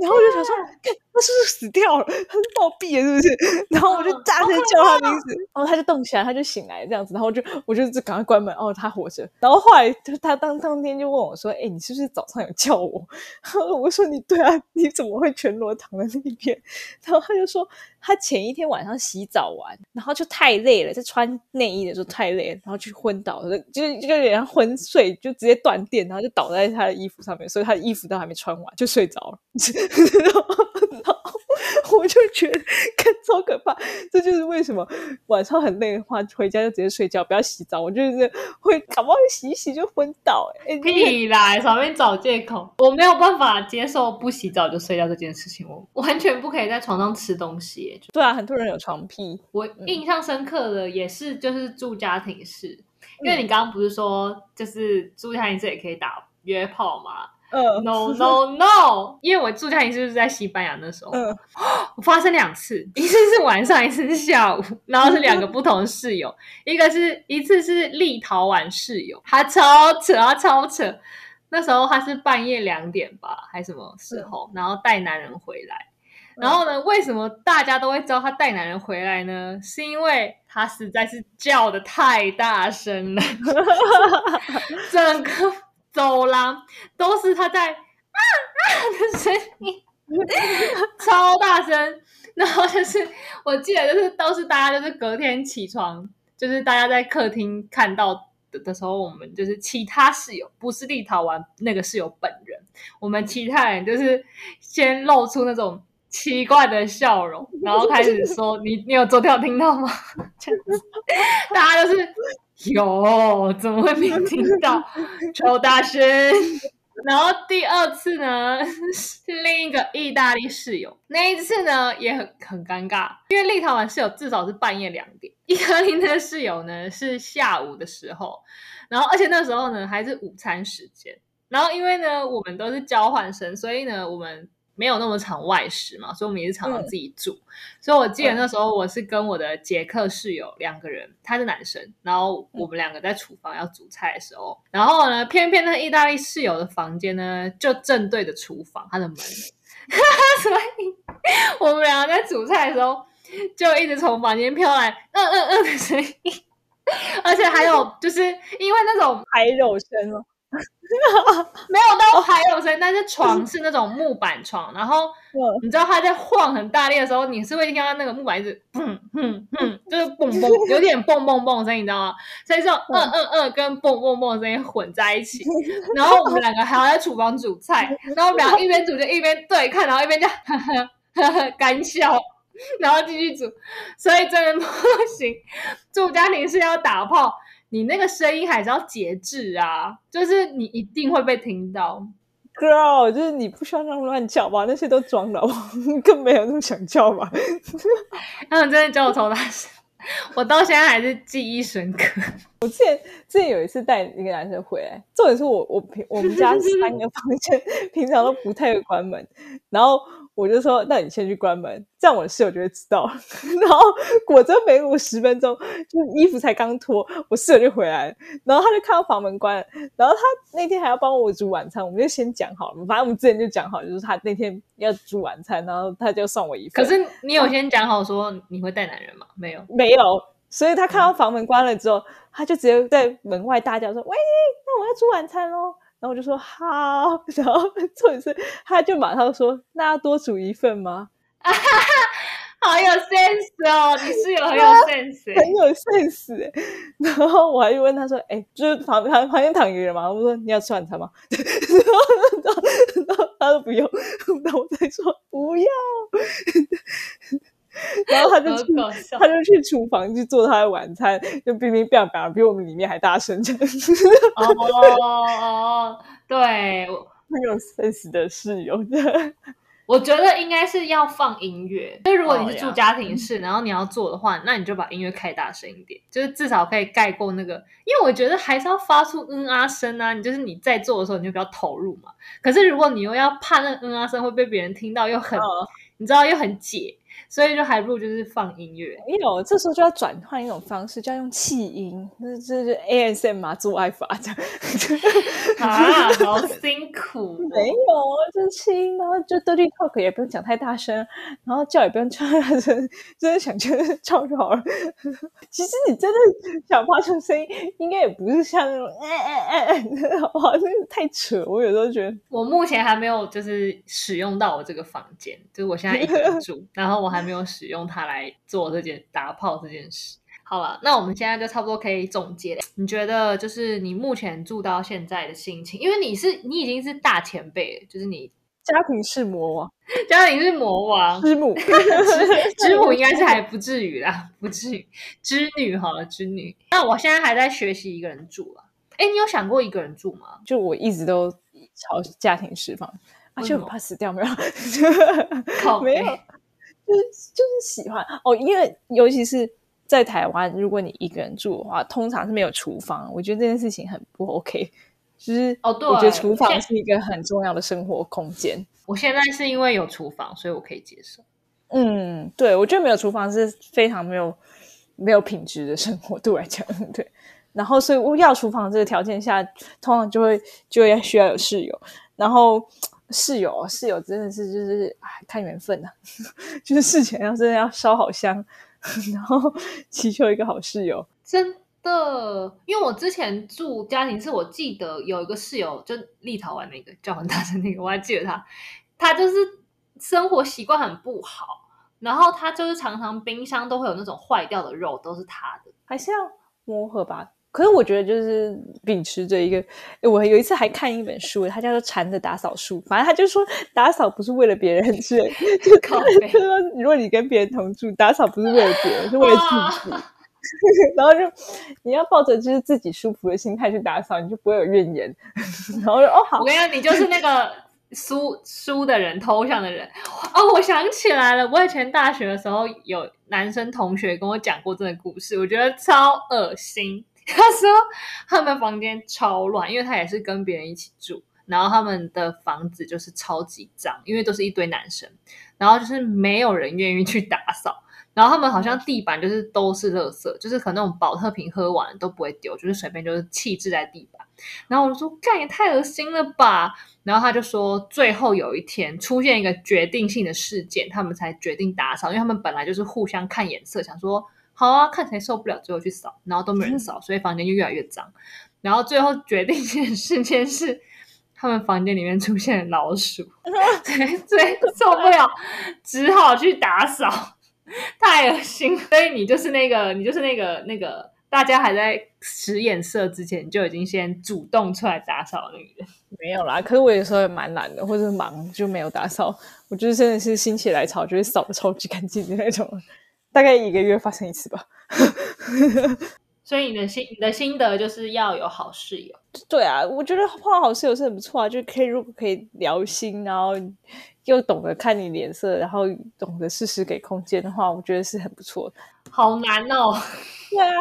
[0.00, 2.04] 然后我就想说，看他是不是死掉了？
[2.04, 3.66] 他是暴毙了，是不是？
[3.70, 7.14] 然后我就大声叫他名字，然后他就动起来，他就醒来这样子。
[7.14, 9.28] 然后我就我就赶快关门，哦，他活着。
[9.40, 13.06] 然后后来他他当当天就问我说：“哎，你是不是早上有叫我？”
[13.80, 16.60] 我说：“你对啊，你怎么会全裸躺在那边？”
[17.04, 17.66] 然后他就说
[18.06, 29.38] ：“他前一天晚上洗澡完，然后就太累了，在穿内衣的时候太累了，然后就昏倒了，就就有点昏睡，就直接断电，然后就倒在他的衣服上面，所以他的衣服都还没穿完就睡着了。”
[30.22, 31.24] 然后
[31.98, 32.58] 我就觉得，
[32.96, 33.76] 看超可怕。
[34.10, 34.86] 这就是为什么
[35.26, 37.80] 晚上很累的话，回家就直接睡觉，不要洗澡。
[37.80, 40.52] 我就是会感冒洗一洗就昏倒。
[40.68, 42.74] 哎，屁啦，上面找借口。
[42.78, 48.00] 我没有办法接受不洗澡就睡觉这件事情，我完全不可以在床上吃东西。
[48.12, 49.40] 对啊，很多人有床癖。
[49.52, 52.78] 我印象深刻的也是，就是住家庭式，
[53.22, 57.02] 因为你刚刚不是说，就是住家庭式也可以打约炮
[57.62, 59.18] 吗？No no no！
[59.22, 61.12] 因为我住家庭是在西班牙那时候，
[61.96, 70.94] 我发生两次，一次是晚上，一次是下午，然后是两个不同的室友，一个是一次是立陶宛室友，他超扯，他超扯。
[71.48, 75.76] 那时候他是半夜两点吧，还什么时候，然后带男人回来，
[76.36, 79.56] 然后呢，为什么大家都会知道他带男人回来呢？
[79.62, 83.22] 是因为他实在是叫的太大声了，
[84.90, 85.32] 整个。
[85.96, 86.62] 走廊
[86.94, 88.68] 都是他在啊啊
[89.00, 89.82] 的声音，
[91.00, 92.00] 超大声。
[92.34, 93.08] 然后就是
[93.46, 96.06] 我记得，就是都是大家就是隔天起床，
[96.36, 98.14] 就是大家在客厅看到
[98.50, 102.60] 的的时候，我们就是其他室友，不是立陶宛那个室友本人，
[103.00, 104.22] 我们其他人就是
[104.60, 109.88] 先露出那种奇怪的笑容，然后开始说：“你你有昨天有听到吗？”
[111.54, 112.14] 大家就是。
[112.72, 114.82] 有，怎么会没听到？
[115.34, 116.00] 超大声！
[117.04, 118.64] 然后第二次呢，
[118.94, 120.98] 是另一个意大利室友。
[121.08, 128.40] 那一次呢，也很很尴尬，因为立陶宛室友至少是半夜两点，意大利那个室友呢是下午的时候，
[128.88, 131.18] 然后而且那时候呢还是午餐时间。
[131.48, 134.48] 然后因为呢我们都是交换生，所以呢我们。
[134.76, 137.36] 没有那么常外食嘛，所以我们也是常常自己煮。
[137.80, 150.94] 所以我记得那时候我是跟我的捷克室友两个人，他是男生，然后我们两个在厨房要煮菜的时候，然后呢，偏偏那意大利室友的房间呢就正对着厨房，他的门， 所以
[151.58, 153.04] 我们两个在煮菜的时候
[153.56, 156.32] 就一直从房间飘来嗯嗯嗯的声音，
[157.24, 158.20] 而且还有就是
[158.58, 160.24] 因为那种拍肉声哦。
[161.68, 165.10] 没有到还有声，但是床是那种木板床，然后
[165.62, 172.14] 你知道它在晃很大力的时候，你是会听到那个木板一直砰砰砰，就是蹦蹦，有点蹦蹦蹦声，你知道吗？
[172.46, 175.44] 所以说嗯嗯嗯跟蹦蹦蹦声音混在一起，
[175.96, 180.90] 然后我们两个还要在厨房煮菜，然后我们俩一边煮就一边对看，然后一边就呵呵
[181.22, 182.16] 呵呵干笑，
[182.78, 183.52] 然后继续煮，
[183.98, 184.60] 所以真的不
[185.18, 185.34] 行，
[185.92, 187.34] 住家庭是要打炮。
[187.76, 192.02] 你那个声音还是要节制啊，就是你一定会被听到
[192.54, 194.64] ，girl，就是你不需要那么乱叫吧？
[194.66, 195.38] 那些都装的，
[196.02, 197.30] 更没有那么想叫吧？
[198.48, 199.70] 他们真的叫我超大声，
[200.34, 202.22] 我到现在还是记忆深刻。
[202.62, 207.60] 我之前之前有一次带一个男生回来，重点是我我平我们家三个房间
[207.92, 209.28] 平常都不太会关门，
[209.68, 210.00] 然后。
[210.36, 213.10] 我就说，那你先去关门，这样我的室友就会知道。
[213.62, 213.80] 然后
[214.26, 215.56] 果真没五十分钟，
[215.88, 218.14] 就衣服才刚脱，我室友就回来了。
[218.44, 220.20] 然后他就看到房门关了，然后他
[220.58, 222.84] 那天还要帮我煮晚餐，我们就先讲好了。
[222.86, 226.84] 反正我们之前就讲好，就是他那天要煮晚餐，然后他就送我一份。
[226.84, 229.26] 可是你有先讲好说你会带男人吗？
[229.36, 230.22] 没有，没有。
[230.50, 234.16] 所以他看到房门关了之后，他就直接在门外大叫说：“喂，
[234.66, 241.08] 那我要煮晚餐喽！”然后我就说好， 然后 重点是，他就马上说，那要多煮一份吗？
[242.58, 246.50] 好有 sense 哦，你室友很有 sense，很有 sense。
[246.98, 251.08] 然后我还问他说，哎，就是旁旁旁边躺一个人嘛，我说你要吃晚餐吗？
[251.30, 252.62] 然后
[253.06, 253.88] 然后他说不用，
[254.42, 255.66] 然后我再说不要。
[258.08, 258.72] 然后他就去，
[259.18, 263.40] 他就去厨房去做他的晚餐，就乒乒乓乓，比我们里面还大声。
[264.36, 264.44] 哦
[265.02, 269.32] 哦，对，很有 sense 的室友的。
[269.86, 272.00] 我觉得应该是要放音乐。
[272.04, 277.54] 就如果你是住家庭式，然后你要做的话，那你就把音乐开大声一点，就是至少可以盖过那个。
[277.84, 282.10] 因为我觉得还是要发出嗯啊声啊，你就是你在做的时候你就比较投入嘛。
[282.42, 285.42] 可是如果你又要怕那个嗯啊声会被别人听到，又很、嗯
[285.98, 286.94] 你知道又很解，
[287.28, 288.96] 所以就还不如就是放音乐。
[289.06, 294.36] 没有，这时候就要转换一种方式，就要用气音，那这是 ASM 嘛，做爱法这样。
[295.58, 297.38] 啊，好辛苦、哦。
[297.50, 297.74] 没有，
[298.32, 300.94] 就气音，然后就 dirty talk 也不用讲太大声，
[301.44, 304.62] 然后叫也不用叫太大声，真的想就是叫就好了。
[305.50, 306.18] 其实你真的
[306.68, 307.46] 想发出声音，
[307.78, 310.52] 应该也不是像那种哎哎哎哎，好不好？
[310.54, 312.16] 那个太扯，我有时候觉得。
[312.28, 320.18] 我目前还没有就是使用到我这个房间，就是我现在一个人住， 然后我还没有使用它来做这件打炮这件事。
[320.42, 322.58] 好了，那我们现在就差不多可以总结。
[322.74, 328.30] 你觉得就是你目前住到现在的心情，因为你是你已经是大前辈了，就是你
[328.62, 329.72] 家庭是魔王，
[330.08, 331.54] 家庭是魔王， 师母，
[332.58, 334.86] 知母应该是还不至于啦，不至于。
[335.22, 336.54] 织女好了，织女。
[336.70, 338.64] 那我现在还在学习一个人住啊。
[338.98, 340.38] 哎，你有想过一个人住吗？
[340.46, 342.88] 就我一直都朝家庭释放，
[343.34, 344.28] 啊，为什么就很怕死掉，没有，
[345.60, 346.20] 靠 没有，北
[346.86, 347.02] 就是
[347.34, 349.50] 就是喜欢哦，因为尤其是
[349.86, 354.70] 在台湾，如果你一个人住的话，通常是没有厨房，我觉得这件事情很不 OK。
[355.18, 358.64] 就是哦对我觉得厨房是一个很重要的生活空间。
[358.84, 361.22] 我现在是因为有厨房，所以我可以接受。
[361.68, 364.32] 嗯，对，我觉得没有厨房是非常没有
[364.94, 367.10] 没有品质的生活，对我来讲，对。
[367.52, 369.42] 然后，所以我要厨房这个条件下，
[369.80, 371.80] 通常就会就要需要有室友。
[372.14, 372.62] 然后
[373.10, 375.88] 室友，室友真的是就是哎，看缘分呐、
[376.64, 378.44] 就是事前要真的要烧好香，
[379.12, 379.52] 然后
[379.90, 381.06] 祈求一个好室友。
[381.24, 388.44] 真的，因为我之前住家庭是我记得有一个室友，就立陶宛那个叫很大声那个，我还记得他，
[388.98, 389.34] 他就是
[390.00, 391.46] 生活习惯很不好，
[392.00, 395.70] 然后他就是常常冰箱都会有那种坏掉的肉，都是他的。
[395.84, 396.18] 还是要
[396.64, 397.30] 磨合吧。
[397.56, 399.64] 可是我觉得就是秉持着一个，
[400.02, 403.42] 我有一次还看一本书，它叫做《禅的打扫术》，反正他就说
[403.72, 405.16] 打扫不是为了别人， 是
[405.64, 409.36] 就靠北就说如果你跟别人同住，打扫不是为了别人，是为了
[409.80, 409.96] 自己。
[410.98, 411.20] 然后就
[411.82, 415.16] 你要抱着就是自己舒服的心态去打扫，你就不会有怨言。
[415.82, 417.50] 然后就哦好我，跟你讲，你就是那个
[417.92, 419.88] 输输的人，偷像的人。
[420.34, 427.02] 哦，我想起来了，我以前大学的时候有男生同学跟我讲过这个故事，我觉得超恶心。
[427.26, 427.68] 他说
[428.28, 435.10] 他们房间超乱，因为他也是跟别人一起住，然后他们的房子就是超级脏，因为都是一堆男生，
[435.58, 437.82] 然后就是没有人愿意去打扫。
[438.14, 444.26] 然后他们好像地板就是都是垃圾，就是可能那种保特瓶喝完都不会丢，就是随便就是弃置在地板。
[444.68, 446.72] 然后我说：“干也太恶心了吧！”
[447.04, 454.24] 然后他就说，最后有一天出现一个决定性的事件，他们才决定打扫，因为他们本来就是互相看眼色，想说
[454.58, 458.10] 好啊，看谁受不了，最后去扫，然后都没人扫，所以房间就越来越脏。
[458.62, 460.80] 然后最后决定性的事件是，
[461.34, 463.22] 他们房间里面出现了老鼠，
[463.84, 465.28] 所以受不了，
[465.84, 467.36] 只好去打扫，
[468.00, 468.76] 太恶心。
[468.78, 475.86] 所以你就是那个，你就是那个那个，大家还在使眼色之前，你就已经先主动出来打扫那个人。
[476.18, 476.62] 没有啦。
[476.62, 479.38] 可是我有时候也蛮懒的，或者是忙就没有打扫。
[479.68, 482.66] 我就是真的是心血来潮，就会扫的超级干净的那种。
[483.36, 484.66] 大概一个月发生一次吧。
[486.42, 489.14] 所以你的心你的心得就是要有好室友。
[489.46, 493.52] 对啊，我觉得换好室友是很不错啊，就可以如果可以聊心，然后
[494.24, 495.82] 又懂得看你脸色，然后
[496.18, 498.76] 懂得适时给空间的话，我觉得是很不错的。
[499.10, 499.92] 好难哦，
[500.48, 500.72] 对啊，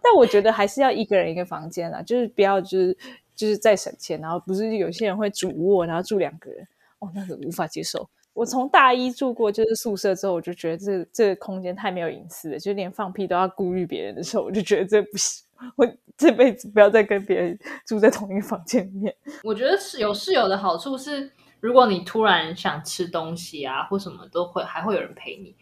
[0.00, 2.96] 但我觉得还是要一个人一个房间啦，就是不要就是
[3.34, 6.64] 就是再省钱，然后不是有些人会主卧，然后住两个人，
[7.00, 8.08] 哦，那个无法接受。
[8.34, 15.86] 我从大一住过就是宿舍之后，我就觉得这这个空间太没有隐私了，就连放屁都要顾虑别人的时候，我就觉得这不行，我
[16.18, 19.14] 这辈子不要再跟别人住在同一个房间里面。
[19.42, 25.54] 我觉得室有室友的好处是，如果你突然想吃东西啊或什么，都会还会有人陪你。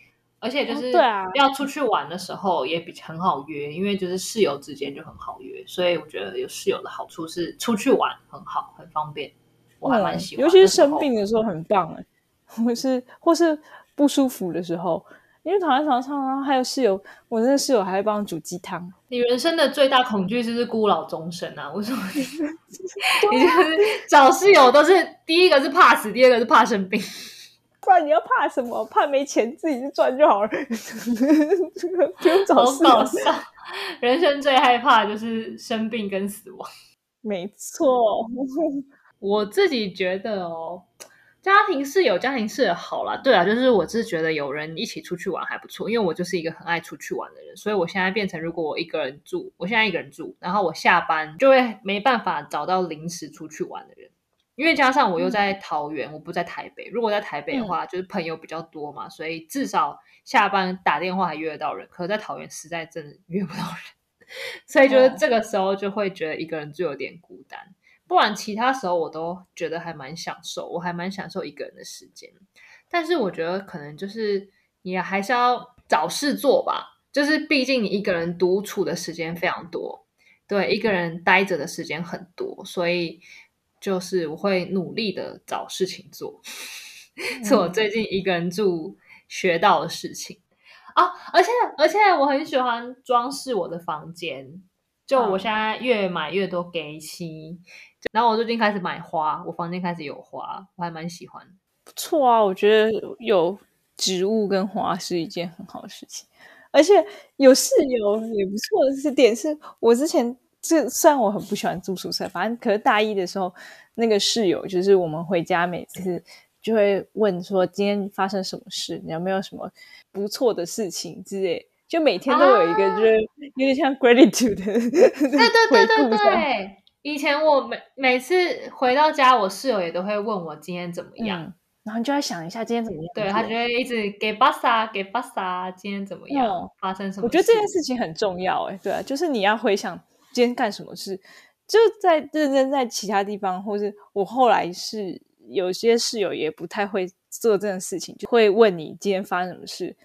[0.44, 9.30] 而且就是哦对啊要出去玩的时候也比很好约，因为就是室友之间就很好约，所以我觉得有室友的好处是出去玩很好，很方便，
[9.78, 10.42] 我还蛮喜欢。
[10.42, 12.04] 嗯尤其是生病的时候很棒哎，
[12.64, 13.58] 或是或是
[13.94, 15.04] 不舒服的时候，
[15.42, 18.92] 因为躺在床上，然后还有室友，我那个室友还会帮我煮鸡汤。
[19.08, 21.70] 你人生的最大恐惧就是孤老终生啊！
[21.74, 24.92] 我说 你你就是找室友都是
[25.26, 27.00] 第一个是怕死，第二个是怕生病。
[27.84, 28.84] 不然你要怕什么？
[28.86, 30.48] 怕没钱，自己去赚就好了，
[32.22, 32.90] 不用找好室友。
[32.90, 33.34] 搞笑！
[34.00, 36.70] 人生最害怕的就是生病跟死亡。
[37.20, 38.26] 没错，
[39.18, 40.80] 我自己觉得哦，
[41.42, 54.08] 家庭室友，家庭室友好啦，对啊，就是我只是觉得有人一起出去玩还不错，因为我就是一个很爱出去玩的人，所以我现在变成如果我一个人住，我现在一个人住，然后我下班就会没办法找到临时出去玩的人，
[54.54, 64.28] 因为加上我又在桃园，我不在台北，如果在台北的话，就是朋友比较多嘛，所以至少下班打电话还约得到人，可是在桃园实在真的约不到人，
[64.64, 67.58] 所以就是这个时候就会觉得一个人住有点孤单。
[68.12, 72.30] 不然其他时候我都觉得还蛮享受，我还蛮享受一个人的时间。
[72.90, 74.50] 但是我觉得可能就是
[74.82, 80.04] 你还是要找事做吧，就是毕竟你一个人独处的时间非常多，
[80.46, 83.18] 对，一个人待着的时间很多，所以
[83.80, 86.38] 就是我会努力的找事情做，
[87.42, 90.38] 是我最近一个人住学到的事情
[90.94, 91.06] 啊。
[91.32, 91.48] 而且
[91.78, 94.62] 而且我很喜欢装饰我的房间，
[95.06, 97.58] 就我现在越买越多给漆。
[98.10, 101.46] 然后我最近开始买花，我房间开始有花，我还蛮喜欢。
[101.84, 103.56] 不错啊，我觉得有
[103.96, 106.26] 植物跟花是一件很好的事情，
[106.70, 106.92] 而且
[107.36, 113.52] 有室友也不错的是点是，我之前这虽然我很不喜欢住宿舍，反正可是大一的时候，
[113.94, 116.22] 那个室友就是我们回家每次
[116.60, 119.70] 就会问说今天发生什么事，你有没有什么
[120.12, 126.81] 不错的事情之类，就每天都有一个就是有点像 gratitude 的对对对对对。
[127.02, 128.34] 以前我每每次
[128.72, 133.08] 回到家，我室友也都会问我今天怎么样，然后你就要想一下今天怎么样。
[133.12, 137.26] 对他就会一直给巴萨给巴萨，今天怎么样，发生什么？
[137.26, 139.98] 我觉得这件事情很重要，哎，对啊，就是你要回想
[140.32, 141.16] 今天干什么事，
[141.66, 149.96] 就在认真在其他地方，或是我后来是有些室友也不太会做这件事情，就会问你今天发生什么事，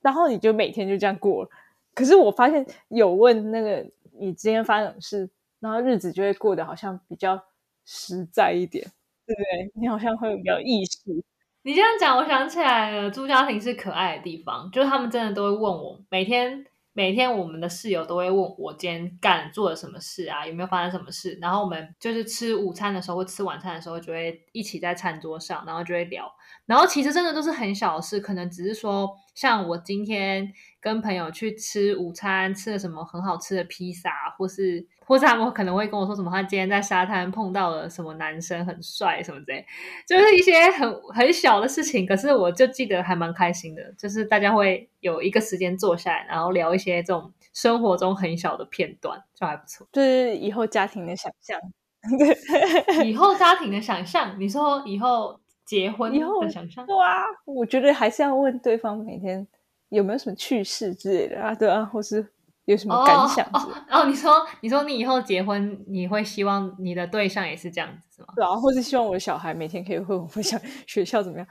[0.00, 1.50] 然后你就每天就这样过了。
[1.94, 3.84] 可是我发现有问那个
[4.18, 5.30] 你今天发生什么事。
[5.60, 7.42] 然后日子就会过得好像比较
[7.84, 8.84] 实在一点，
[9.26, 9.72] 对不对？
[9.80, 11.24] 你好像会比较意识。
[11.62, 21.36] 你这样讲，我想起来了，住家庭是可爱的地方，就是他们真的都会问我，每天每天我们的室友都会问我今天干做了什么事啊，有没有发生什么事？
[21.42, 26.32] 然后我们就是吃午餐的时候或吃晚餐的时候，就会一起在餐桌上，然后就会聊。
[26.64, 30.50] 然后其实真的都是很小的事，可能只是说，像我今天
[30.80, 34.86] 跟朋友去吃午餐，吃了什么很好吃的披萨，或是。
[35.08, 39.64] 或者他们可能会跟我说什么，他今天在沙滩碰到了什么男生很帅什么之类，
[40.06, 42.06] 就是一些很很小的事情。
[42.06, 49.88] 可是我就记得还蛮开心的，就是大家会有一个时间坐下来，然后聊一些这种生活中很小的片段，就还不错。
[49.92, 51.58] 就是以后家庭的想象，
[52.18, 59.46] 对以后家庭的想象，你说以后结婚以后的想象，对啊，我觉得还是要问对方每天
[59.88, 62.26] 有没有什么趣事之类的啊，对啊，或是。
[62.68, 63.46] 有什么感想？
[63.90, 68.28] 哦，你说，你说你以后结婚，你会希望你的对象也是这样子，是吗？
[68.36, 71.46] 对啊，或是希望我的小孩每天可以和我分享学校怎么样？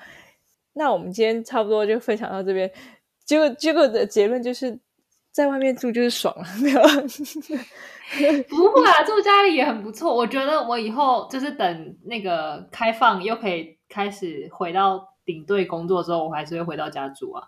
[0.74, 2.72] 那我们今天差不多就分享到这边。
[3.26, 4.80] 结果，结果的结论就是
[5.32, 6.82] 在外面住就是爽了，没有？
[8.48, 10.16] 不会啊，住家里也很不错。
[10.16, 17.44] 我觉得我以后就是等那个开放又可以开始回到领队工作之后，我还是会回到家住啊。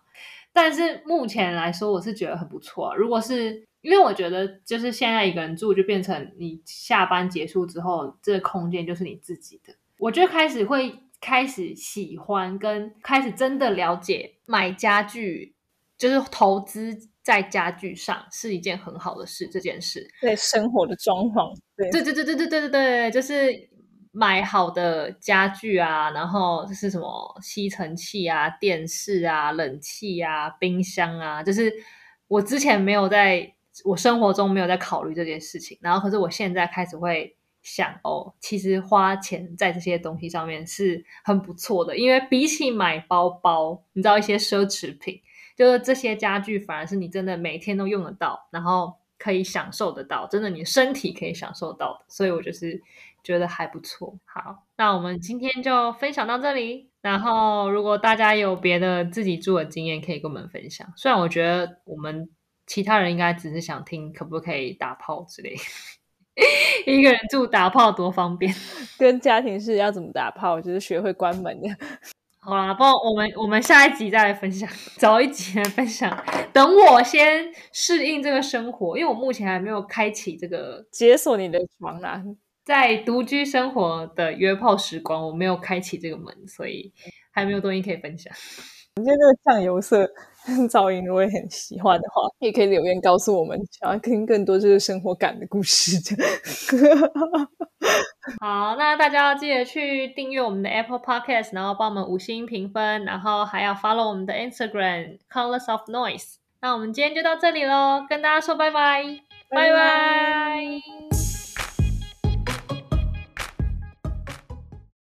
[0.61, 2.93] 但是目前来说，我是觉得很不错。
[2.97, 9.73] 如果是因为我觉得，就是现在一个人住，就变成你下班结束之后，这个空间就是你自己的。
[9.97, 15.55] 我就开始会开始喜欢跟开始真的了解买家具，
[15.97, 16.93] 就是投资
[17.23, 19.47] 在家具上是一件很好的事。
[19.47, 23.69] 这件事对生活的装潢，对对对对对对对对对，就是。
[24.11, 31.71] 买好的家具啊，然后这是什么吸尘器啊、电视啊、冷气啊、冰箱啊，就是
[32.27, 33.53] 我之前没有在
[33.85, 45.21] 我生活中没有在考虑这件事情，然后可是我现在开始会想哦，其实花钱在这些东西上面是很不错的，因为比起买包包，你知道一些奢侈品，
[45.55, 52.81] 就是这些家具反而是你真的每天都用得到，然后可以享受得到，真的你身体可以享受到的，所以我就是。
[53.23, 56.89] 觉得还不错，好，那我们今天就分享到这里。
[57.01, 60.91] 然后，如果大家有别的自己住的经验，可以跟我们分享。
[60.97, 62.29] 虽然我觉得我们
[62.67, 65.55] 其他人应该只是想听可不可以打炮之类，
[66.85, 68.53] 一个人住打炮多方便，
[68.99, 71.69] 跟家庭是要怎么打炮，就是学会关门的。
[72.41, 76.21] 好啦，不，我们我们下一集再来分享，找一集来分享。
[76.51, 82.21] 等我先适应这个生活，因为我目前还没有开启这个解锁你的床啦。
[82.69, 86.93] 在独居生活的约炮时光，我没有开启这个门，所以
[87.31, 88.31] 还没有东西可以分享。
[88.95, 90.07] 我觉得这个酱油色
[90.69, 95.97] 噪音，如果很喜欢的话，也可以留言告诉我们，想要听更多这个生活感的故事。
[98.39, 106.35] 好，那大家要记得去订阅我们的 Apple Podcast，然后帮我们五星评分，然后还要 follow 我们的 Instagram Colors of Noise。
[106.61, 109.03] 那我们今天就到这里喽，跟大家说拜拜，
[109.49, 111.28] 拜拜。